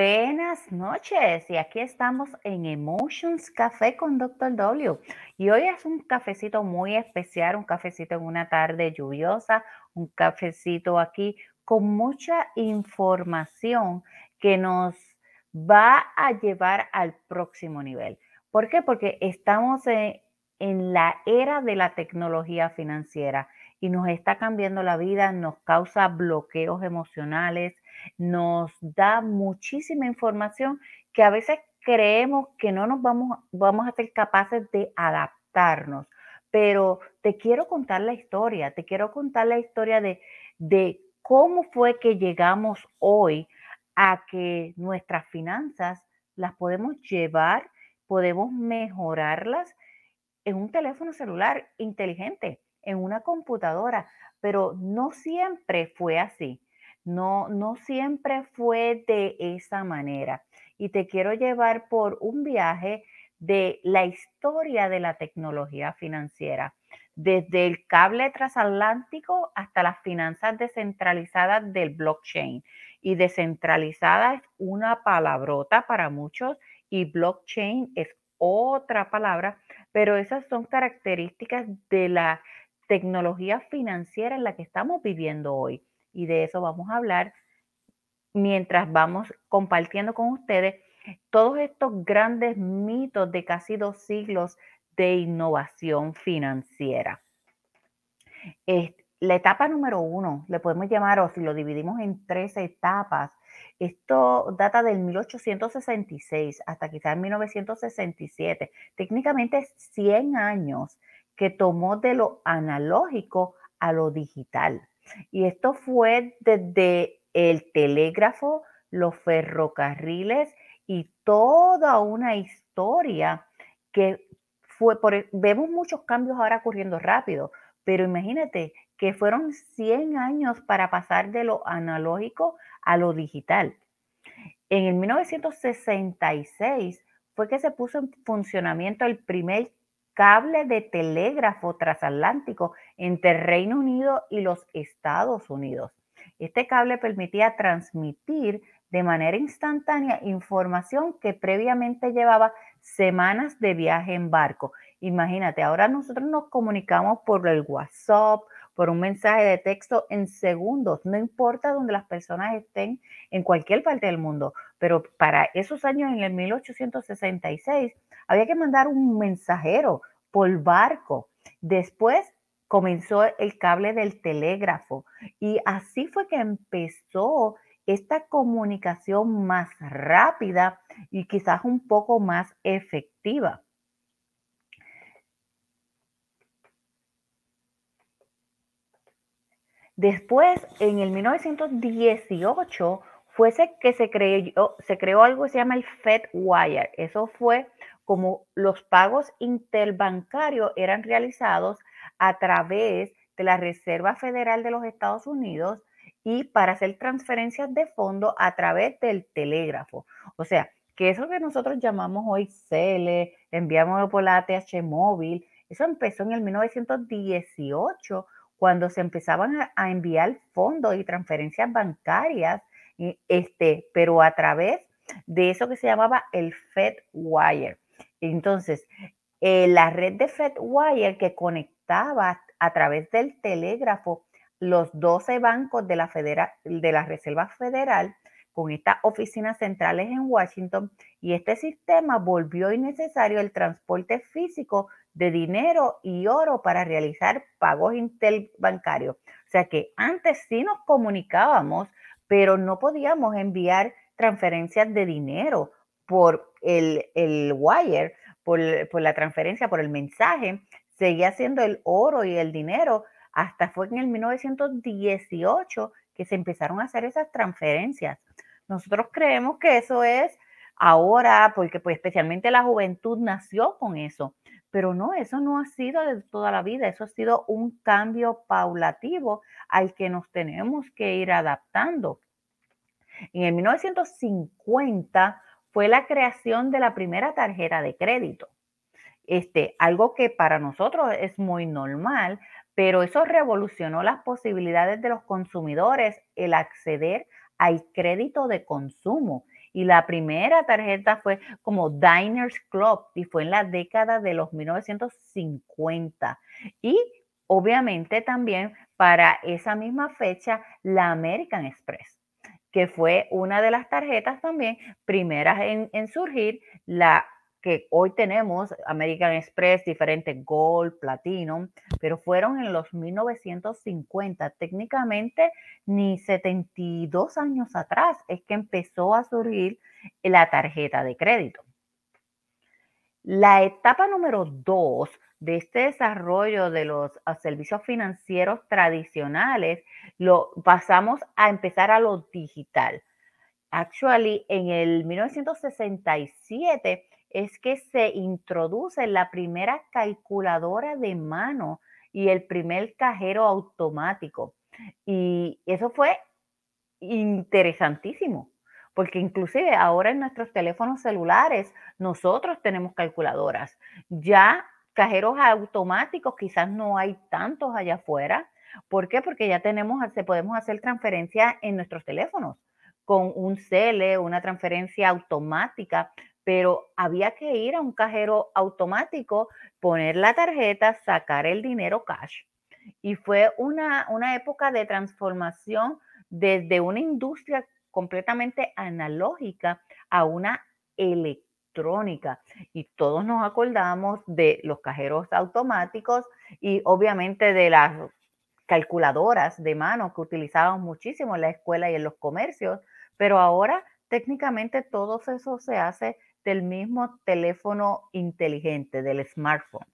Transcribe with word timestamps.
Buenas 0.00 0.70
noches, 0.70 1.50
y 1.50 1.56
aquí 1.56 1.80
estamos 1.80 2.30
en 2.44 2.66
Emotions 2.66 3.50
Café 3.50 3.96
con 3.96 4.16
Dr. 4.16 4.54
W. 4.54 4.96
Y 5.36 5.50
hoy 5.50 5.62
es 5.62 5.84
un 5.84 5.98
cafecito 6.04 6.62
muy 6.62 6.94
especial, 6.94 7.56
un 7.56 7.64
cafecito 7.64 8.14
en 8.14 8.22
una 8.22 8.48
tarde 8.48 8.94
lluviosa, 8.96 9.64
un 9.94 10.06
cafecito 10.06 11.00
aquí 11.00 11.36
con 11.64 11.96
mucha 11.96 12.46
información 12.54 14.04
que 14.38 14.56
nos 14.56 14.94
va 15.52 16.04
a 16.16 16.30
llevar 16.30 16.86
al 16.92 17.16
próximo 17.26 17.82
nivel. 17.82 18.20
¿Por 18.52 18.68
qué? 18.68 18.82
Porque 18.82 19.18
estamos 19.20 19.84
en, 19.88 20.20
en 20.60 20.92
la 20.92 21.16
era 21.26 21.60
de 21.60 21.74
la 21.74 21.96
tecnología 21.96 22.70
financiera 22.70 23.48
y 23.80 23.88
nos 23.88 24.06
está 24.06 24.38
cambiando 24.38 24.84
la 24.84 24.96
vida, 24.96 25.32
nos 25.32 25.58
causa 25.64 26.06
bloqueos 26.06 26.84
emocionales, 26.84 27.74
nos 28.16 28.70
da 28.80 29.20
muchísima 29.20 30.06
información 30.06 30.80
que 31.12 31.22
a 31.22 31.30
veces 31.30 31.58
creemos 31.80 32.48
que 32.58 32.72
no 32.72 32.86
nos 32.86 33.02
vamos, 33.02 33.38
vamos 33.52 33.88
a 33.88 33.92
ser 33.92 34.12
capaces 34.12 34.70
de 34.72 34.92
adaptarnos. 34.96 36.06
Pero 36.50 37.00
te 37.20 37.36
quiero 37.36 37.68
contar 37.68 38.00
la 38.00 38.14
historia, 38.14 38.72
te 38.72 38.84
quiero 38.84 39.12
contar 39.12 39.46
la 39.46 39.58
historia 39.58 40.00
de, 40.00 40.20
de 40.58 41.00
cómo 41.22 41.64
fue 41.64 41.98
que 41.98 42.16
llegamos 42.16 42.80
hoy 42.98 43.48
a 43.96 44.24
que 44.30 44.74
nuestras 44.76 45.26
finanzas 45.28 46.02
las 46.36 46.54
podemos 46.54 47.00
llevar, 47.02 47.70
podemos 48.06 48.52
mejorarlas 48.52 49.74
en 50.44 50.56
un 50.56 50.70
teléfono 50.70 51.12
celular 51.12 51.68
inteligente, 51.76 52.60
en 52.82 52.98
una 52.98 53.20
computadora, 53.20 54.08
pero 54.40 54.74
no 54.78 55.10
siempre 55.10 55.92
fue 55.96 56.18
así. 56.18 56.60
No, 57.08 57.48
no 57.48 57.74
siempre 57.76 58.42
fue 58.52 59.02
de 59.08 59.34
esa 59.38 59.82
manera. 59.82 60.42
Y 60.76 60.90
te 60.90 61.06
quiero 61.06 61.32
llevar 61.32 61.88
por 61.88 62.18
un 62.20 62.44
viaje 62.44 63.02
de 63.38 63.80
la 63.82 64.04
historia 64.04 64.90
de 64.90 65.00
la 65.00 65.14
tecnología 65.14 65.94
financiera, 65.94 66.74
desde 67.14 67.66
el 67.66 67.86
cable 67.86 68.28
transatlántico 68.30 69.50
hasta 69.54 69.82
las 69.82 70.02
finanzas 70.02 70.58
descentralizadas 70.58 71.72
del 71.72 71.94
blockchain. 71.94 72.62
Y 73.00 73.14
descentralizada 73.14 74.34
es 74.34 74.42
una 74.58 75.02
palabrota 75.02 75.86
para 75.86 76.10
muchos 76.10 76.58
y 76.90 77.06
blockchain 77.10 77.90
es 77.94 78.08
otra 78.36 79.08
palabra, 79.08 79.62
pero 79.92 80.18
esas 80.18 80.46
son 80.48 80.64
características 80.64 81.66
de 81.88 82.10
la 82.10 82.42
tecnología 82.86 83.60
financiera 83.70 84.36
en 84.36 84.44
la 84.44 84.56
que 84.56 84.62
estamos 84.62 85.02
viviendo 85.02 85.54
hoy 85.54 85.87
y 86.18 86.26
de 86.26 86.42
eso 86.42 86.60
vamos 86.60 86.90
a 86.90 86.96
hablar 86.96 87.32
mientras 88.34 88.90
vamos 88.90 89.32
compartiendo 89.48 90.14
con 90.14 90.32
ustedes 90.32 90.74
todos 91.30 91.58
estos 91.58 92.04
grandes 92.04 92.56
mitos 92.56 93.30
de 93.30 93.44
casi 93.44 93.76
dos 93.76 93.98
siglos 93.98 94.58
de 94.96 95.14
innovación 95.14 96.14
financiera. 96.14 97.22
la 99.20 99.34
etapa 99.34 99.68
número 99.68 100.00
uno, 100.00 100.44
le 100.48 100.58
podemos 100.58 100.88
llamar, 100.88 101.20
o 101.20 101.28
si 101.30 101.40
lo 101.40 101.54
dividimos 101.54 102.00
en 102.00 102.26
tres 102.26 102.56
etapas, 102.56 103.30
esto 103.78 104.56
data 104.58 104.82
del 104.82 104.98
1866 104.98 106.62
hasta 106.66 106.90
quizás 106.90 107.16
1967, 107.16 108.72
técnicamente 108.96 109.68
100 109.76 110.36
años 110.36 110.98
que 111.36 111.50
tomó 111.50 111.96
de 111.96 112.14
lo 112.14 112.42
analógico 112.44 113.54
a 113.78 113.92
lo 113.92 114.10
digital. 114.10 114.88
Y 115.30 115.46
esto 115.46 115.74
fue 115.74 116.36
desde 116.40 117.20
el 117.32 117.70
telégrafo, 117.72 118.62
los 118.90 119.16
ferrocarriles 119.16 120.54
y 120.86 121.10
toda 121.24 122.00
una 122.00 122.36
historia 122.36 123.46
que 123.92 124.26
fue 124.62 125.00
por, 125.00 125.14
e, 125.14 125.28
vemos 125.32 125.68
muchos 125.68 126.02
cambios 126.02 126.38
ahora 126.38 126.58
ocurriendo 126.58 126.98
rápido, 126.98 127.52
pero 127.84 128.04
imagínate 128.04 128.72
que 128.96 129.12
fueron 129.12 129.52
100 129.52 130.16
años 130.16 130.60
para 130.62 130.90
pasar 130.90 131.30
de 131.30 131.44
lo 131.44 131.66
analógico 131.66 132.56
a 132.82 132.96
lo 132.96 133.12
digital. 133.12 133.76
En 134.70 134.84
el 134.84 134.94
1966 134.94 137.04
fue 137.34 137.48
que 137.48 137.58
se 137.58 137.70
puso 137.70 137.98
en 137.98 138.12
funcionamiento 138.24 139.04
el 139.04 139.18
primer 139.18 139.72
cable 140.14 140.64
de 140.64 140.80
telégrafo 140.80 141.76
transatlántico 141.76 142.72
entre 142.98 143.40
Reino 143.40 143.78
Unido 143.78 144.24
y 144.28 144.40
los 144.40 144.66
Estados 144.74 145.48
Unidos. 145.48 145.92
Este 146.38 146.66
cable 146.66 146.98
permitía 146.98 147.56
transmitir 147.56 148.62
de 148.90 149.02
manera 149.02 149.36
instantánea 149.36 150.20
información 150.22 151.14
que 151.20 151.34
previamente 151.34 152.12
llevaba 152.12 152.52
semanas 152.80 153.58
de 153.60 153.74
viaje 153.74 154.14
en 154.14 154.30
barco. 154.30 154.72
Imagínate, 155.00 155.62
ahora 155.62 155.88
nosotros 155.88 156.28
nos 156.28 156.48
comunicamos 156.48 157.20
por 157.26 157.46
el 157.48 157.64
WhatsApp, 157.66 158.40
por 158.74 158.90
un 158.90 159.00
mensaje 159.00 159.44
de 159.44 159.58
texto 159.58 160.06
en 160.08 160.28
segundos, 160.28 161.04
no 161.04 161.18
importa 161.18 161.72
donde 161.72 161.92
las 161.92 162.04
personas 162.04 162.54
estén 162.54 163.00
en 163.30 163.42
cualquier 163.42 163.82
parte 163.82 164.06
del 164.06 164.18
mundo, 164.18 164.54
pero 164.78 165.02
para 165.18 165.50
esos 165.54 165.84
años 165.84 166.12
en 166.12 166.22
el 166.22 166.32
1866 166.32 167.92
había 168.28 168.46
que 168.46 168.54
mandar 168.54 168.86
un 168.86 169.18
mensajero 169.18 170.02
por 170.30 170.62
barco. 170.62 171.28
Después 171.60 172.32
comenzó 172.68 173.24
el 173.38 173.58
cable 173.58 173.94
del 173.94 174.20
telégrafo 174.20 175.04
y 175.40 175.58
así 175.64 176.06
fue 176.06 176.28
que 176.28 176.36
empezó 176.36 177.56
esta 177.86 178.26
comunicación 178.26 179.46
más 179.46 179.70
rápida 179.80 180.80
y 181.10 181.26
quizás 181.26 181.64
un 181.64 181.88
poco 181.88 182.20
más 182.20 182.54
efectiva. 182.62 183.62
Después, 189.96 190.64
en 190.78 191.00
el 191.00 191.10
1918, 191.10 193.02
fue 193.30 193.52
que 193.80 193.92
se 193.94 194.10
creó, 194.10 194.76
se 194.80 194.98
creó 194.98 195.22
algo 195.22 195.44
que 195.44 195.48
se 195.50 195.58
llama 195.58 195.74
el 195.74 195.84
FedWire. 195.84 196.90
Eso 196.96 197.26
fue 197.26 197.66
como 198.04 198.46
los 198.54 198.82
pagos 198.84 199.32
interbancarios 199.38 200.72
eran 200.76 201.02
realizados 201.02 201.78
a 202.18 202.38
través 202.38 203.12
de 203.36 203.44
la 203.44 203.56
Reserva 203.56 204.16
Federal 204.16 204.62
de 204.62 204.70
los 204.70 204.84
Estados 204.84 205.26
Unidos 205.26 205.84
y 206.24 206.44
para 206.44 206.72
hacer 206.72 206.98
transferencias 206.98 207.72
de 207.72 207.86
fondos 207.86 208.34
a 208.38 208.54
través 208.54 208.98
del 209.00 209.26
telégrafo. 209.32 210.06
O 210.36 210.44
sea, 210.44 210.70
que 210.96 211.10
eso 211.10 211.28
que 211.28 211.38
nosotros 211.38 211.78
llamamos 211.78 212.24
hoy 212.26 212.46
CELE, 212.46 213.34
enviamos 213.52 214.10
por 214.10 214.22
la 214.22 214.36
ATH 214.36 214.82
móvil, 214.82 215.46
eso 215.68 215.84
empezó 215.84 216.24
en 216.24 216.32
el 216.32 216.40
1918 216.40 218.26
cuando 218.56 218.90
se 218.90 219.00
empezaban 219.00 219.70
a, 219.76 219.90
enviar 219.90 220.38
fondos 220.52 220.96
y 220.96 221.04
transferencias 221.04 221.72
bancarias, 221.72 222.62
este, 223.28 223.86
pero 223.94 224.20
a 224.20 224.32
través 224.32 224.80
de 225.26 225.50
eso 225.50 225.68
que 225.68 225.76
se 225.76 225.86
llamaba 225.86 226.24
el 226.32 226.52
FedWire. 226.52 227.78
Entonces, 228.20 228.86
eh, 229.40 229.68
la 229.68 229.90
red 229.90 230.14
de 230.14 230.26
FedWire 230.26 231.16
que 231.16 231.36
a 231.88 232.72
través 232.72 233.10
del 233.10 233.40
telégrafo 233.40 234.24
los 234.60 234.90
12 234.92 235.38
bancos 235.38 235.86
de 235.86 235.96
la, 235.96 236.10
de 236.64 236.92
la 236.92 237.04
Reserva 237.04 237.48
Federal 237.48 238.14
con 238.52 238.72
estas 238.72 238.96
oficinas 239.02 239.56
centrales 239.58 240.10
en 240.10 240.22
Washington 240.26 240.90
y 241.20 241.34
este 241.34 241.54
sistema 241.54 242.18
volvió 242.18 242.72
innecesario 242.72 243.38
el 243.38 243.52
transporte 243.52 244.18
físico 244.18 244.88
de 245.14 245.30
dinero 245.30 245.98
y 246.02 246.26
oro 246.26 246.60
para 246.60 246.84
realizar 246.84 247.44
pagos 247.58 247.94
interbancarios. 247.94 249.16
O 249.16 249.50
sea 249.50 249.66
que 249.66 249.92
antes 249.96 250.44
sí 250.48 250.64
nos 250.64 250.78
comunicábamos, 250.86 251.88
pero 252.26 252.58
no 252.58 252.78
podíamos 252.78 253.36
enviar 253.36 253.94
transferencias 254.16 254.92
de 254.92 255.06
dinero 255.06 255.72
por 256.06 256.52
el, 256.60 257.52
wire, 257.56 258.14
por, 258.42 258.60
por, 258.88 259.02
la 259.02 259.14
transferencia, 259.14 259.68
por 259.68 259.78
el 259.78 259.88
mensaje, 259.88 260.62
seguía 260.98 261.32
siendo 261.32 261.62
el 261.62 261.80
oro 261.84 262.24
y 262.24 262.36
el 262.36 262.52
dinero. 262.52 263.04
Hasta 263.32 263.70
fue 263.70 263.86
en 263.86 263.98
el 263.98 264.08
1918 264.08 265.92
que 266.14 266.24
se 266.24 266.34
empezaron 266.34 266.80
a 266.80 266.84
hacer 266.84 267.04
esas 267.04 267.30
transferencias. 267.30 268.18
Nosotros 268.66 269.06
creemos 269.12 269.58
que 269.58 269.78
eso 269.78 270.02
es 270.04 270.36
ahora, 270.76 271.52
porque 271.54 271.80
pues 271.80 271.96
especialmente 271.96 272.50
la 272.50 272.64
juventud 272.64 273.18
nació 273.18 273.78
con 273.78 273.96
eso, 273.96 274.34
pero 274.70 274.94
no, 274.94 275.14
eso 275.14 275.40
no 275.40 275.58
ha 275.58 275.64
sido 275.64 276.04
de 276.04 276.22
toda 276.22 276.50
la 276.50 276.62
vida, 276.62 276.88
eso 276.88 277.04
ha 277.04 277.08
sido 277.08 277.44
un 277.48 277.78
cambio 277.82 278.42
paulativo 278.46 279.42
al 279.68 279.94
que 279.94 280.10
nos 280.10 280.30
tenemos 280.30 280.86
que 280.94 281.16
ir 281.16 281.32
adaptando. 281.32 282.20
En 283.32 283.44
el 283.44 283.54
1950 283.54 285.42
fue 285.70 285.88
la 285.88 286.06
creación 286.06 286.70
de 286.70 286.80
la 286.80 286.94
primera 286.94 287.34
tarjeta 287.34 287.82
de 287.82 287.96
crédito. 287.96 288.48
Este, 289.28 289.76
algo 289.78 290.14
que 290.14 290.30
para 290.30 290.58
nosotros 290.58 291.12
es 291.20 291.38
muy 291.38 291.66
normal, 291.66 292.40
pero 292.74 293.02
eso 293.02 293.26
revolucionó 293.26 294.02
las 294.02 294.22
posibilidades 294.22 295.02
de 295.02 295.10
los 295.10 295.22
consumidores 295.24 296.16
el 296.34 296.54
acceder 296.54 297.26
al 297.58 297.84
crédito 297.92 298.48
de 298.48 298.64
consumo. 298.64 299.44
y 299.74 299.84
la 299.84 300.06
primera 300.06 300.64
tarjeta 300.64 301.18
fue 301.18 301.40
como 301.60 301.90
Diners 301.90 302.58
Club 302.70 303.00
y 303.14 303.24
fue 303.24 303.42
en 303.42 303.50
la 303.50 303.64
década 303.64 304.18
de 304.18 304.32
los 304.32 304.52
1950. 304.54 306.40
Y 306.80 306.98
obviamente 307.46 308.22
también 308.22 308.72
para 308.96 309.38
esa 309.42 309.74
misma 309.74 310.08
fecha 310.14 310.62
la 310.82 311.10
American 311.10 311.66
Express, 311.66 312.18
que 312.72 312.88
fue 312.88 313.28
una 313.30 313.60
de 313.60 313.70
las 313.70 313.88
tarjetas 313.90 314.40
también 314.40 314.78
primeras 315.04 315.60
en, 315.60 315.90
en 315.92 316.08
surgir, 316.08 316.60
la 316.86 317.26
hoy 317.90 318.10
tenemos, 318.10 318.74
American 318.86 319.32
Express, 319.32 319.84
diferentes 319.84 320.44
Gold, 320.44 320.98
Platinum, 320.98 321.68
pero 322.00 322.18
fueron 322.18 322.60
en 322.60 322.72
los 322.72 322.92
1950, 322.92 324.50
técnicamente 324.50 325.52
ni 325.86 326.18
72 326.18 327.38
años 327.38 327.74
atrás 327.74 328.18
es 328.28 328.42
que 328.42 328.54
empezó 328.54 329.14
a 329.14 329.24
surgir 329.24 329.80
la 330.22 330.50
tarjeta 330.50 331.04
de 331.04 331.16
crédito. 331.16 331.62
La 333.22 333.62
etapa 333.62 334.06
número 334.06 334.44
dos 334.44 335.10
de 335.40 335.56
este 335.56 335.80
desarrollo 335.80 336.70
de 336.70 336.84
los 336.84 337.12
ah, 337.24 337.36
servicios 337.36 337.82
financieros 337.82 338.60
tradicionales, 338.68 339.84
lo 340.18 340.50
pasamos 340.64 341.20
a 341.36 341.48
empezar 341.48 341.90
a 341.90 342.00
lo 342.00 342.28
digital. 342.32 343.02
Actually, 343.70 344.44
en 344.48 344.70
el 344.70 345.04
1967 345.04 347.06
es 347.30 347.58
que 347.58 347.76
se 347.76 348.08
introduce 348.08 349.06
la 349.06 349.30
primera 349.30 349.82
calculadora 349.92 350.96
de 350.96 351.14
mano 351.14 351.80
y 352.12 352.28
el 352.28 352.44
primer 352.44 352.94
cajero 352.96 353.44
automático. 353.44 354.54
Y 355.04 355.60
eso 355.66 355.90
fue 355.90 356.18
interesantísimo, 357.00 358.50
porque 358.94 359.18
inclusive 359.18 359.74
ahora 359.74 360.10
en 360.10 360.20
nuestros 360.20 360.52
teléfonos 360.52 361.02
celulares 361.02 361.72
nosotros 361.98 362.58
tenemos 362.62 362.94
calculadoras. 362.94 363.78
Ya 364.08 364.64
cajeros 364.94 365.38
automáticos 365.38 366.34
quizás 366.36 366.68
no 366.68 366.98
hay 366.98 367.16
tantos 367.30 367.74
allá 367.76 367.96
afuera. 367.96 368.50
¿Por 368.88 369.08
qué? 369.08 369.22
Porque 369.22 369.48
ya 369.48 369.60
tenemos, 369.60 370.02
podemos 370.26 370.56
hacer 370.56 370.80
transferencias 370.80 371.54
en 371.62 371.76
nuestros 371.76 372.04
teléfonos 372.04 372.56
con 373.04 373.32
un 373.34 373.56
CELE, 373.56 374.18
una 374.18 374.42
transferencia 374.42 375.08
automática 375.08 376.12
pero 376.48 376.92
había 376.96 377.32
que 377.32 377.58
ir 377.58 377.74
a 377.74 377.82
un 377.82 377.92
cajero 377.92 378.50
automático, 378.54 379.50
poner 379.80 380.16
la 380.16 380.32
tarjeta, 380.32 380.94
sacar 380.94 381.44
el 381.44 381.60
dinero 381.60 382.04
cash. 382.06 382.44
Y 383.02 383.16
fue 383.16 383.52
una, 383.58 384.06
una 384.08 384.34
época 384.34 384.72
de 384.72 384.86
transformación 384.86 385.98
desde 386.30 386.80
una 386.80 387.00
industria 387.00 387.66
completamente 387.90 388.72
analógica 388.76 389.82
a 390.08 390.24
una 390.24 390.64
electrónica. 390.96 392.40
Y 392.72 392.84
todos 392.96 393.26
nos 393.26 393.44
acordamos 393.44 394.20
de 394.26 394.60
los 394.64 394.80
cajeros 394.80 395.30
automáticos 395.32 396.24
y 396.62 396.80
obviamente 396.86 397.52
de 397.52 397.68
las 397.68 397.92
calculadoras 398.64 399.62
de 399.62 399.74
mano 399.74 400.14
que 400.14 400.22
utilizábamos 400.22 400.80
muchísimo 400.80 401.34
en 401.34 401.42
la 401.42 401.50
escuela 401.50 401.90
y 401.90 401.94
en 401.96 402.04
los 402.04 402.14
comercios, 402.14 402.80
pero 403.18 403.38
ahora 403.38 403.84
técnicamente 404.08 404.80
todo 404.80 405.20
eso 405.20 405.58
se 405.58 405.76
hace 405.76 406.16
del 406.48 406.62
mismo 406.62 407.20
teléfono 407.24 408.08
inteligente, 408.12 409.02
del 409.02 409.26
smartphone. 409.26 409.84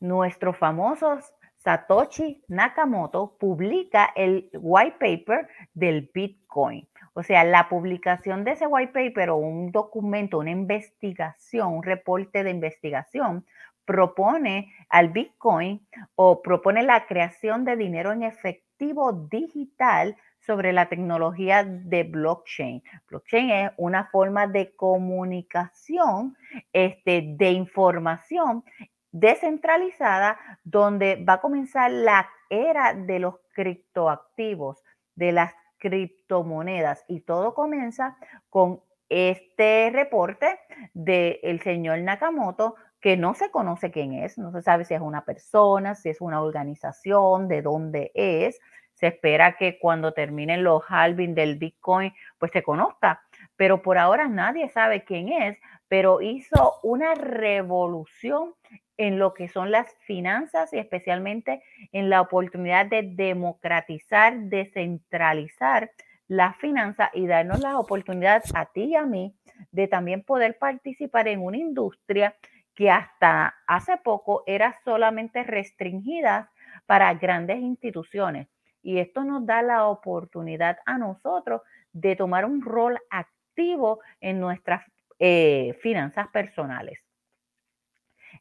nuestro 0.00 0.52
famoso 0.52 1.20
Satoshi 1.62 2.42
Nakamoto 2.48 3.36
publica 3.38 4.12
el 4.16 4.48
white 4.54 4.96
paper 4.98 5.46
del 5.74 6.10
Bitcoin. 6.12 6.88
O 7.12 7.22
sea, 7.22 7.44
la 7.44 7.68
publicación 7.68 8.44
de 8.44 8.52
ese 8.52 8.66
white 8.66 8.92
paper 8.92 9.30
o 9.30 9.36
un 9.36 9.70
documento, 9.70 10.38
una 10.38 10.50
investigación, 10.50 11.74
un 11.74 11.82
reporte 11.82 12.44
de 12.44 12.50
investigación, 12.50 13.44
propone 13.84 14.72
al 14.88 15.10
Bitcoin 15.10 15.86
o 16.14 16.40
propone 16.40 16.82
la 16.82 17.06
creación 17.06 17.64
de 17.64 17.76
dinero 17.76 18.12
en 18.12 18.22
efectivo 18.22 19.12
digital 19.30 20.16
sobre 20.38 20.72
la 20.72 20.88
tecnología 20.88 21.64
de 21.64 22.04
blockchain. 22.04 22.82
Blockchain 23.08 23.50
es 23.50 23.70
una 23.76 24.06
forma 24.06 24.46
de 24.46 24.74
comunicación, 24.74 26.36
este, 26.72 27.34
de 27.36 27.50
información 27.50 28.64
descentralizada, 29.12 30.38
donde 30.64 31.24
va 31.24 31.34
a 31.34 31.40
comenzar 31.40 31.90
la 31.90 32.28
era 32.48 32.94
de 32.94 33.18
los 33.18 33.36
criptoactivos, 33.54 34.82
de 35.14 35.32
las 35.32 35.54
criptomonedas. 35.78 37.04
Y 37.08 37.20
todo 37.20 37.54
comienza 37.54 38.16
con 38.48 38.82
este 39.08 39.90
reporte 39.92 40.58
del 40.94 41.60
señor 41.62 41.98
Nakamoto, 41.98 42.76
que 43.00 43.16
no 43.16 43.34
se 43.34 43.50
conoce 43.50 43.90
quién 43.90 44.12
es, 44.12 44.38
no 44.38 44.52
se 44.52 44.62
sabe 44.62 44.84
si 44.84 44.94
es 44.94 45.00
una 45.00 45.24
persona, 45.24 45.94
si 45.94 46.10
es 46.10 46.20
una 46.20 46.42
organización, 46.42 47.48
de 47.48 47.62
dónde 47.62 48.12
es. 48.14 48.60
Se 48.94 49.06
espera 49.06 49.56
que 49.56 49.78
cuando 49.78 50.12
terminen 50.12 50.62
los 50.62 50.82
halving 50.86 51.34
del 51.34 51.56
Bitcoin, 51.56 52.12
pues 52.38 52.52
se 52.52 52.62
conozca. 52.62 53.22
Pero 53.56 53.80
por 53.80 53.96
ahora 53.96 54.28
nadie 54.28 54.68
sabe 54.68 55.04
quién 55.04 55.30
es, 55.30 55.58
pero 55.88 56.20
hizo 56.20 56.74
una 56.82 57.14
revolución 57.14 58.54
en 59.00 59.18
lo 59.18 59.32
que 59.32 59.48
son 59.48 59.70
las 59.70 59.96
finanzas 60.00 60.74
y 60.74 60.78
especialmente 60.78 61.62
en 61.90 62.10
la 62.10 62.20
oportunidad 62.20 62.84
de 62.84 63.02
democratizar, 63.02 64.38
descentralizar 64.40 65.90
la 66.28 66.52
finanza 66.52 67.10
y 67.14 67.26
darnos 67.26 67.60
la 67.60 67.78
oportunidad 67.78 68.42
a 68.52 68.66
ti 68.66 68.82
y 68.82 68.96
a 68.96 69.06
mí 69.06 69.34
de 69.72 69.88
también 69.88 70.22
poder 70.22 70.58
participar 70.58 71.28
en 71.28 71.40
una 71.40 71.56
industria 71.56 72.36
que 72.74 72.90
hasta 72.90 73.54
hace 73.66 73.96
poco 73.96 74.44
era 74.46 74.76
solamente 74.84 75.44
restringida 75.44 76.50
para 76.84 77.14
grandes 77.14 77.58
instituciones. 77.58 78.48
Y 78.82 78.98
esto 78.98 79.24
nos 79.24 79.46
da 79.46 79.62
la 79.62 79.86
oportunidad 79.86 80.76
a 80.84 80.98
nosotros 80.98 81.62
de 81.94 82.16
tomar 82.16 82.44
un 82.44 82.60
rol 82.60 82.98
activo 83.08 84.00
en 84.20 84.40
nuestras 84.40 84.84
eh, 85.18 85.74
finanzas 85.80 86.28
personales. 86.28 87.00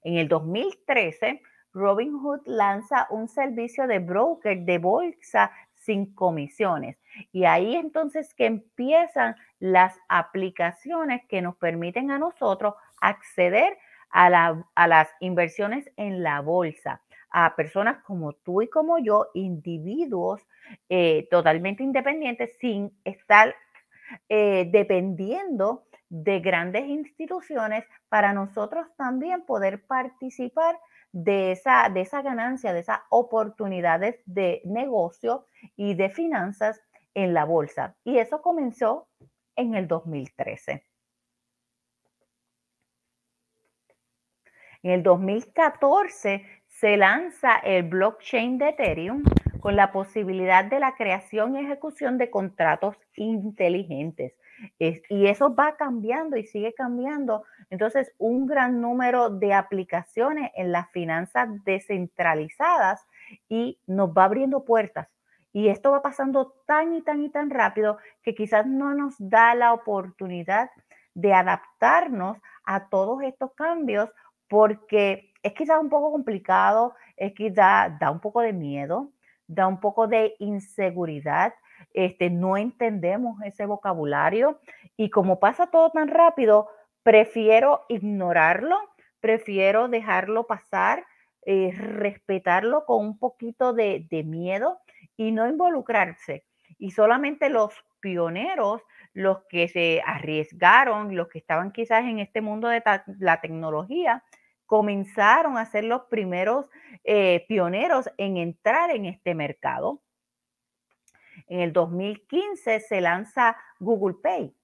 En 0.03 0.15
el 0.17 0.27
2013, 0.27 1.41
Robinhood 1.73 2.41
lanza 2.45 3.07
un 3.09 3.27
servicio 3.27 3.87
de 3.87 3.99
broker 3.99 4.59
de 4.59 4.77
bolsa 4.77 5.51
sin 5.73 6.13
comisiones. 6.13 6.97
Y 7.31 7.45
ahí 7.45 7.75
entonces 7.75 8.33
que 8.33 8.45
empiezan 8.45 9.35
las 9.59 9.97
aplicaciones 10.07 11.21
que 11.27 11.41
nos 11.41 11.55
permiten 11.55 12.11
a 12.11 12.19
nosotros 12.19 12.73
acceder 13.01 13.77
a, 14.11 14.29
las 14.87 15.09
inversiones 15.19 15.89
en 15.95 16.23
la 16.23 16.41
bolsa, 16.41 17.01
a 17.29 17.55
personas 17.55 18.03
como 18.03 18.33
tú 18.33 18.61
y 18.61 18.67
como 18.67 18.97
yo, 18.99 19.27
individuos 19.33 20.41
eh, 20.89 21.27
totalmente 21.29 21.83
independientes, 21.83 22.57
sin 22.59 22.91
estar 23.03 23.55
eh, 24.27 24.69
dependiendo 24.71 25.85
de 26.09 26.39
grandes 26.39 26.87
instituciones 26.87 27.85
para 28.09 28.33
nosotros 28.33 28.87
también 28.97 29.45
poder 29.45 29.85
participar 29.85 30.79
de 31.11 31.51
esa, 31.51 31.89
de 31.89 32.01
esa 32.01 32.21
ganancia, 32.21 32.73
de 32.73 32.79
esas 32.79 32.99
oportunidades 33.09 34.19
de 34.25 34.61
negocio 34.65 35.47
y 35.75 35.93
de 35.95 36.09
finanzas 36.09 36.81
en 37.13 37.33
la 37.33 37.45
bolsa. 37.45 37.95
Y 38.03 38.17
eso 38.17 38.41
comenzó 38.41 39.07
en 39.55 39.75
el 39.75 39.87
2013. 39.87 40.83
En 44.81 44.91
el 44.91 45.03
2014 45.03 46.45
se 46.67 46.97
lanza 46.97 47.57
el 47.57 47.83
blockchain 47.83 48.57
de 48.57 48.69
Ethereum 48.69 49.23
con 49.59 49.75
la 49.75 49.91
posibilidad 49.91 50.65
de 50.65 50.79
la 50.79 50.95
creación 50.95 51.55
y 51.55 51.59
ejecución 51.59 52.17
de 52.17 52.29
contratos 52.29 52.95
inteligentes 53.15 54.33
y 54.77 55.27
eso 55.27 55.53
va 55.53 55.75
cambiando 55.75 56.37
y 56.37 56.45
sigue 56.45 56.73
cambiando. 56.73 57.43
Entonces, 57.69 58.13
un 58.17 58.45
gran 58.45 58.81
número 58.81 59.29
de 59.29 59.53
aplicaciones 59.53 60.51
en 60.55 60.71
las 60.71 60.89
finanzas 60.91 61.49
descentralizadas 61.63 63.05
y 63.47 63.79
nos 63.87 64.09
va 64.09 64.25
abriendo 64.25 64.65
puertas. 64.65 65.07
Y 65.51 65.69
esto 65.69 65.91
va 65.91 66.01
pasando 66.01 66.53
tan 66.67 66.93
y 66.93 67.01
tan 67.01 67.23
y 67.23 67.29
tan 67.29 67.49
rápido 67.49 67.97
que 68.21 68.35
quizás 68.35 68.67
no 68.67 68.93
nos 68.93 69.15
da 69.17 69.55
la 69.55 69.73
oportunidad 69.73 70.69
de 71.15 71.33
adaptarnos 71.33 72.37
a 72.63 72.87
todos 72.89 73.23
estos 73.23 73.53
cambios 73.53 74.09
porque 74.47 75.33
es 75.41 75.53
quizás 75.53 75.79
un 75.81 75.89
poco 75.89 76.11
complicado, 76.11 76.95
es 77.17 77.33
quizás 77.33 77.97
da 77.99 78.11
un 78.11 78.19
poco 78.19 78.41
de 78.41 78.53
miedo, 78.53 79.11
da 79.49 79.67
un 79.67 79.81
poco 79.81 80.07
de 80.07 80.35
inseguridad 80.39 81.53
este, 81.93 82.29
no 82.29 82.57
entendemos 82.57 83.41
ese 83.43 83.65
vocabulario 83.65 84.59
y 84.97 85.09
como 85.09 85.39
pasa 85.39 85.67
todo 85.67 85.89
tan 85.91 86.07
rápido, 86.07 86.69
prefiero 87.03 87.85
ignorarlo, 87.89 88.77
prefiero 89.19 89.87
dejarlo 89.87 90.45
pasar, 90.45 91.05
eh, 91.45 91.71
respetarlo 91.75 92.85
con 92.85 93.05
un 93.05 93.17
poquito 93.17 93.73
de, 93.73 94.05
de 94.09 94.23
miedo 94.23 94.79
y 95.17 95.31
no 95.31 95.47
involucrarse. 95.47 96.45
Y 96.77 96.91
solamente 96.91 97.49
los 97.49 97.73
pioneros, 97.99 98.81
los 99.13 99.43
que 99.49 99.67
se 99.67 100.01
arriesgaron, 100.05 101.15
los 101.15 101.27
que 101.27 101.39
estaban 101.39 101.71
quizás 101.71 102.03
en 102.05 102.19
este 102.19 102.41
mundo 102.41 102.67
de 102.67 102.81
la 103.19 103.41
tecnología, 103.41 104.23
comenzaron 104.69 105.57
a 105.57 105.65
ser 105.65 105.83
los 105.83 106.03
primeros 106.03 106.67
eh, 107.03 107.43
pioneros 107.47 108.07
en 108.17 108.37
entrar 108.37 108.91
en 108.91 109.05
este 109.05 109.33
mercado. 109.33 110.03
En 111.47 111.61
el 111.61 111.73
2015 111.73 112.79
se 112.79 113.01
lanza 113.01 113.57
Google 113.79 114.17
Pay, 114.21 114.55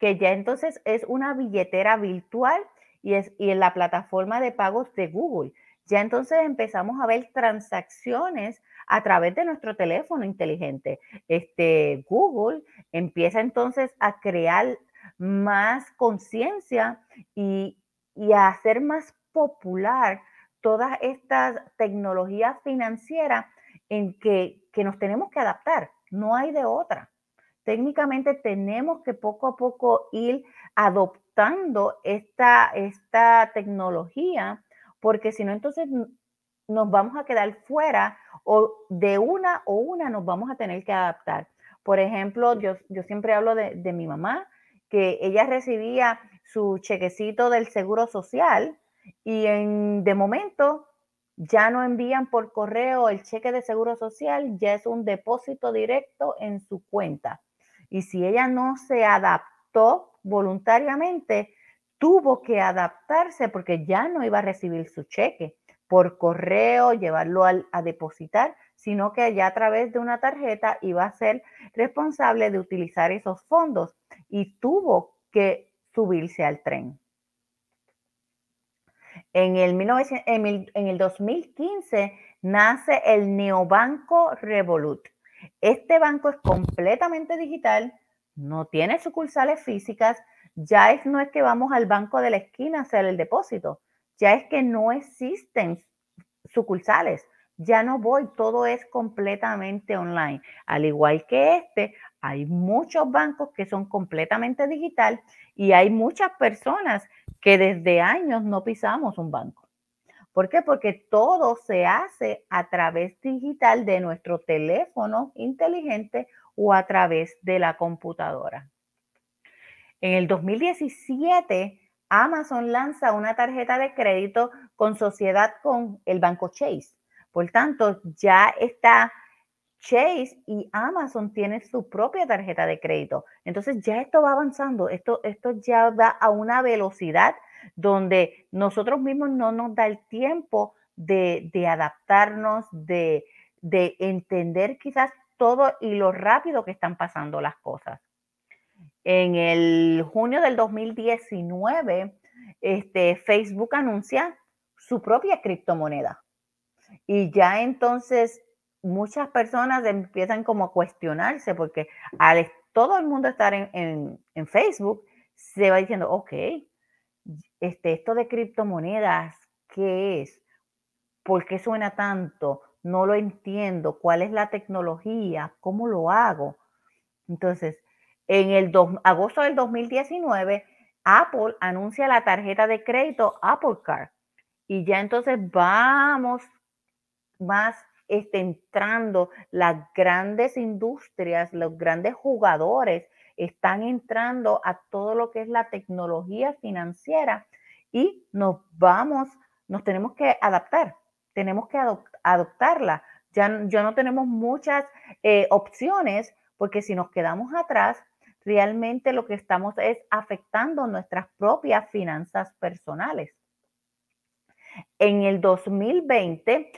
que 0.00 0.18
ya 0.18 0.32
entonces 0.32 0.82
es 0.84 1.04
una 1.06 1.34
billetera 1.34 1.96
virtual 1.96 2.60
y 3.00 3.14
es 3.14 3.32
y 3.38 3.50
en 3.50 3.60
la 3.60 3.72
plataforma 3.72 4.40
de 4.40 4.50
pagos 4.50 4.92
de 4.96 5.06
Google. 5.06 5.52
Ya 5.86 6.00
entonces 6.00 6.38
empezamos 6.42 7.00
a 7.00 7.06
ver 7.06 7.30
transacciones 7.32 8.60
a 8.88 9.04
través 9.04 9.36
de 9.36 9.44
nuestro 9.44 9.76
teléfono 9.76 10.24
inteligente. 10.24 10.98
Este 11.28 12.04
Google 12.08 12.64
empieza 12.90 13.40
entonces 13.40 13.94
a 14.00 14.18
crear 14.18 14.76
más 15.16 15.92
conciencia 15.92 17.00
y, 17.36 17.78
y 18.16 18.32
a 18.32 18.48
hacer 18.48 18.80
más 18.80 19.14
popular 19.34 20.22
todas 20.62 20.96
estas 21.02 21.60
tecnologías 21.76 22.56
financieras 22.64 23.44
en 23.90 24.18
que, 24.18 24.62
que 24.72 24.82
nos 24.82 24.98
tenemos 24.98 25.30
que 25.30 25.40
adaptar. 25.40 25.90
No 26.10 26.34
hay 26.34 26.52
de 26.52 26.64
otra. 26.64 27.10
técnicamente 27.64 28.34
tenemos 28.34 29.02
que 29.02 29.14
poco 29.14 29.46
a 29.46 29.56
poco 29.56 30.08
ir 30.12 30.44
adoptando 30.74 31.96
esta, 32.04 32.70
esta 32.74 33.50
tecnología, 33.54 34.62
porque 35.00 35.32
si 35.32 35.44
no, 35.44 35.52
entonces 35.52 35.88
nos 36.68 36.90
vamos 36.90 37.16
a 37.16 37.24
quedar 37.24 37.54
fuera 37.64 38.18
o 38.44 38.72
de 38.90 39.18
una 39.18 39.62
o 39.64 39.76
una 39.76 40.10
nos 40.10 40.24
vamos 40.24 40.50
a 40.50 40.56
tener 40.56 40.84
que 40.84 40.92
adaptar. 40.92 41.48
Por 41.82 41.98
ejemplo, 41.98 42.58
yo, 42.58 42.76
yo 42.88 43.02
siempre 43.02 43.34
hablo 43.34 43.54
de, 43.54 43.74
de 43.74 43.92
mi 43.92 44.06
mamá, 44.06 44.46
que 44.88 45.18
ella 45.22 45.44
recibía 45.44 46.20
su 46.44 46.78
chequecito 46.78 47.50
del 47.50 47.68
seguro 47.68 48.06
social 48.06 48.78
y 49.24 49.46
en, 49.46 50.04
de 50.04 50.14
momento 50.14 50.86
ya 51.36 51.70
no 51.70 51.82
envían 51.82 52.30
por 52.30 52.52
correo 52.52 53.08
el 53.08 53.22
cheque 53.22 53.52
de 53.52 53.62
seguro 53.62 53.96
social, 53.96 54.56
ya 54.58 54.74
es 54.74 54.86
un 54.86 55.04
depósito 55.04 55.72
directo 55.72 56.36
en 56.38 56.60
su 56.60 56.84
cuenta. 56.86 57.42
Y 57.90 58.02
si 58.02 58.24
ella 58.24 58.46
no 58.46 58.76
se 58.76 59.04
adaptó 59.04 60.12
voluntariamente, 60.22 61.54
tuvo 61.98 62.42
que 62.42 62.60
adaptarse 62.60 63.48
porque 63.48 63.84
ya 63.84 64.08
no 64.08 64.24
iba 64.24 64.38
a 64.38 64.42
recibir 64.42 64.88
su 64.88 65.04
cheque 65.04 65.56
por 65.88 66.18
correo, 66.18 66.92
llevarlo 66.94 67.44
a 67.44 67.82
depositar, 67.82 68.56
sino 68.74 69.12
que 69.12 69.34
ya 69.34 69.46
a 69.46 69.54
través 69.54 69.92
de 69.92 69.98
una 69.98 70.18
tarjeta 70.18 70.78
iba 70.82 71.04
a 71.04 71.12
ser 71.12 71.42
responsable 71.74 72.50
de 72.50 72.58
utilizar 72.58 73.12
esos 73.12 73.44
fondos 73.44 73.94
y 74.28 74.58
tuvo 74.58 75.16
que 75.30 75.70
subirse 75.94 76.44
al 76.44 76.62
tren. 76.62 76.98
En 79.34 79.56
el, 79.56 80.70
el 80.74 80.98
2015 80.98 82.18
nace 82.42 83.02
el 83.04 83.36
Neobanco 83.36 84.30
Revolut. 84.40 85.08
Este 85.60 85.98
banco 85.98 86.28
es 86.28 86.36
completamente 86.36 87.36
digital, 87.36 87.92
no 88.36 88.66
tiene 88.66 89.00
sucursales 89.00 89.60
físicas, 89.60 90.22
ya 90.54 90.92
es, 90.92 91.04
no 91.04 91.18
es 91.18 91.30
que 91.30 91.42
vamos 91.42 91.72
al 91.72 91.86
banco 91.86 92.20
de 92.20 92.30
la 92.30 92.36
esquina 92.36 92.78
a 92.78 92.82
hacer 92.82 93.06
el 93.06 93.16
depósito, 93.16 93.80
ya 94.18 94.34
es 94.34 94.44
que 94.44 94.62
no 94.62 94.92
existen 94.92 95.84
sucursales, 96.44 97.26
ya 97.56 97.82
no 97.82 97.98
voy, 97.98 98.28
todo 98.36 98.66
es 98.66 98.86
completamente 98.86 99.96
online. 99.96 100.42
Al 100.66 100.84
igual 100.84 101.26
que 101.26 101.56
este, 101.56 101.94
hay 102.20 102.46
muchos 102.46 103.10
bancos 103.10 103.50
que 103.52 103.66
son 103.66 103.88
completamente 103.88 104.68
digital 104.68 105.20
y 105.56 105.72
hay 105.72 105.90
muchas 105.90 106.30
personas 106.38 107.08
que 107.44 107.58
desde 107.58 108.00
años 108.00 108.42
no 108.42 108.64
pisamos 108.64 109.18
un 109.18 109.30
banco. 109.30 109.68
¿Por 110.32 110.48
qué? 110.48 110.62
Porque 110.62 110.94
todo 111.10 111.56
se 111.56 111.84
hace 111.84 112.46
a 112.48 112.70
través 112.70 113.20
digital 113.20 113.84
de 113.84 114.00
nuestro 114.00 114.38
teléfono 114.38 115.30
inteligente 115.34 116.26
o 116.56 116.72
a 116.72 116.86
través 116.86 117.36
de 117.42 117.58
la 117.58 117.76
computadora. 117.76 118.70
En 120.00 120.12
el 120.12 120.26
2017, 120.26 121.78
Amazon 122.08 122.72
lanza 122.72 123.12
una 123.12 123.36
tarjeta 123.36 123.76
de 123.76 123.92
crédito 123.92 124.50
con 124.74 124.96
sociedad 124.96 125.52
con 125.62 126.00
el 126.06 126.20
banco 126.20 126.48
Chase. 126.48 126.94
Por 127.30 127.50
tanto, 127.50 128.00
ya 128.16 128.54
está 128.58 129.12
Chase 129.84 130.42
y 130.46 130.68
Amazon 130.72 131.32
tienen 131.32 131.60
su 131.60 131.88
propia 131.88 132.26
tarjeta 132.26 132.64
de 132.64 132.80
crédito. 132.80 133.26
Entonces 133.44 133.84
ya 133.84 134.00
esto 134.00 134.22
va 134.22 134.32
avanzando, 134.32 134.88
esto, 134.88 135.20
esto 135.22 135.52
ya 135.60 135.90
va 135.90 136.08
a 136.08 136.30
una 136.30 136.62
velocidad 136.62 137.34
donde 137.76 138.46
nosotros 138.50 138.98
mismos 139.00 139.30
no 139.30 139.52
nos 139.52 139.74
da 139.74 139.86
el 139.86 139.98
tiempo 140.08 140.74
de, 140.96 141.50
adaptarnos, 141.68 142.64
de, 142.72 143.24
de 143.60 143.96
entender 143.98 144.78
quizás 144.78 145.10
todo 145.36 145.74
y 145.80 145.94
lo 145.94 146.12
rápido 146.12 146.64
que 146.64 146.70
están 146.70 146.96
pasando 146.96 147.42
las 147.42 147.56
cosas. 147.56 148.00
En 149.02 149.34
el 149.34 150.02
junio 150.02 150.40
del 150.40 150.56
2019, 150.56 152.14
este, 152.62 153.16
Facebook 153.16 153.74
anuncia 153.74 154.38
su 154.78 155.02
propia 155.02 155.42
criptomoneda. 155.42 156.22
Y 157.06 157.30
ya 157.30 157.60
entonces 157.60 158.40
muchas 158.84 159.28
personas 159.28 159.84
empiezan 159.84 160.44
como 160.44 160.64
a 160.64 160.72
cuestionarse 160.72 161.54
porque 161.54 161.88
al 162.18 162.46
todo 162.72 162.98
el 162.98 163.06
mundo 163.06 163.28
estar 163.28 163.54
en, 163.54 164.18
Facebook, 164.46 165.04
se 165.34 165.70
va 165.70 165.76
diciendo, 165.78 166.10
ok, 166.10 166.32
este, 167.60 167.92
esto 167.92 168.14
de 168.14 168.28
criptomonedas, 168.28 169.36
¿qué 169.68 170.22
es? 170.22 170.42
¿Por 171.22 171.46
qué 171.46 171.58
suena 171.58 171.92
tanto? 171.92 172.62
No 172.82 173.06
lo 173.06 173.14
entiendo. 173.14 173.98
¿Cuál 173.98 174.22
es 174.22 174.30
la 174.32 174.50
tecnología? 174.50 175.54
¿Cómo 175.60 175.86
lo 175.86 176.10
hago? 176.10 176.56
Entonces, 177.28 177.78
en 178.26 178.50
el 178.50 178.72
agosto 179.04 179.40
del 179.42 179.54
2019, 179.54 180.64
Apple 181.04 181.54
anuncia 181.60 182.08
la 182.08 182.24
tarjeta 182.24 182.66
de 182.66 182.82
crédito 182.82 183.38
Apple 183.40 183.78
Card. 183.84 184.08
Y 184.66 184.84
ya 184.84 185.00
entonces 185.00 185.38
vamos 185.50 186.42
más 187.38 187.76
este, 188.08 188.38
entrando 188.38 189.30
las 189.50 189.76
grandes 189.94 190.56
industrias, 190.56 191.52
los 191.52 191.76
grandes 191.78 192.14
jugadores 192.14 193.08
están 193.36 193.82
entrando 193.82 194.60
a 194.64 194.80
todo 194.90 195.14
lo 195.14 195.30
que 195.30 195.42
es 195.42 195.48
la 195.48 195.70
tecnología 195.70 196.54
financiera 196.60 197.46
y 197.90 198.26
nos 198.32 198.60
vamos, 198.72 199.28
nos 199.68 199.84
tenemos 199.84 200.14
que 200.14 200.36
adaptar, 200.40 200.96
tenemos 201.32 201.68
que 201.68 201.78
adoptarla. 202.22 203.02
Ya, 203.32 203.62
ya, 203.66 203.82
no 203.82 203.94
tenemos 203.94 204.26
muchas 204.26 204.84
eh, 205.22 205.48
opciones 205.50 206.34
porque 206.56 206.82
si 206.82 206.94
nos 206.94 207.10
quedamos 207.10 207.52
atrás, 207.54 208.00
realmente 208.44 209.12
lo 209.12 209.26
que 209.26 209.34
estamos 209.34 209.74
es 209.78 209.98
afectando 210.10 210.86
nuestras 210.86 211.26
propias 211.36 211.90
finanzas 211.90 212.52
personales. 212.60 213.34
En 214.98 215.22
el 215.22 215.40
2020 215.40 216.72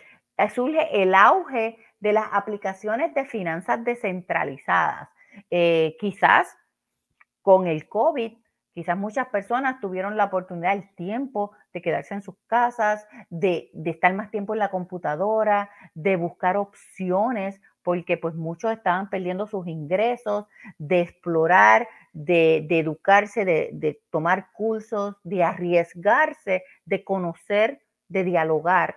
surge 0.54 1.02
el 1.02 1.14
auge 1.14 1.78
de 2.00 2.12
las 2.12 2.26
aplicaciones 2.32 3.14
de 3.14 3.24
finanzas 3.24 3.82
descentralizadas. 3.84 5.08
Eh, 5.50 5.96
quizás 5.98 6.56
con 7.42 7.66
el 7.66 7.88
COVID, 7.88 8.32
quizás 8.74 8.96
muchas 8.96 9.28
personas 9.28 9.80
tuvieron 9.80 10.16
la 10.16 10.24
oportunidad, 10.24 10.74
el 10.74 10.94
tiempo 10.94 11.52
de 11.72 11.80
quedarse 11.80 12.14
en 12.14 12.22
sus 12.22 12.36
casas, 12.46 13.06
de, 13.30 13.70
estar 13.84 14.12
más 14.14 14.30
tiempo 14.30 14.52
en 14.52 14.58
la 14.58 14.70
computadora, 14.70 15.70
de 15.94 16.16
buscar 16.16 16.56
opciones, 16.56 17.60
porque 17.82 18.16
pues 18.16 18.34
muchos 18.34 18.72
estaban 18.72 19.08
perdiendo 19.08 19.46
sus 19.46 19.66
ingresos, 19.66 20.46
de 20.78 21.00
explorar, 21.00 21.88
de, 22.12 22.66
educarse, 22.68 23.44
de, 23.44 23.70
de 23.72 24.00
tomar 24.10 24.50
cursos, 24.52 25.14
de 25.22 25.44
arriesgarse, 25.44 26.64
de 26.84 27.04
conocer, 27.04 27.80
de 28.08 28.24
dialogar. 28.24 28.96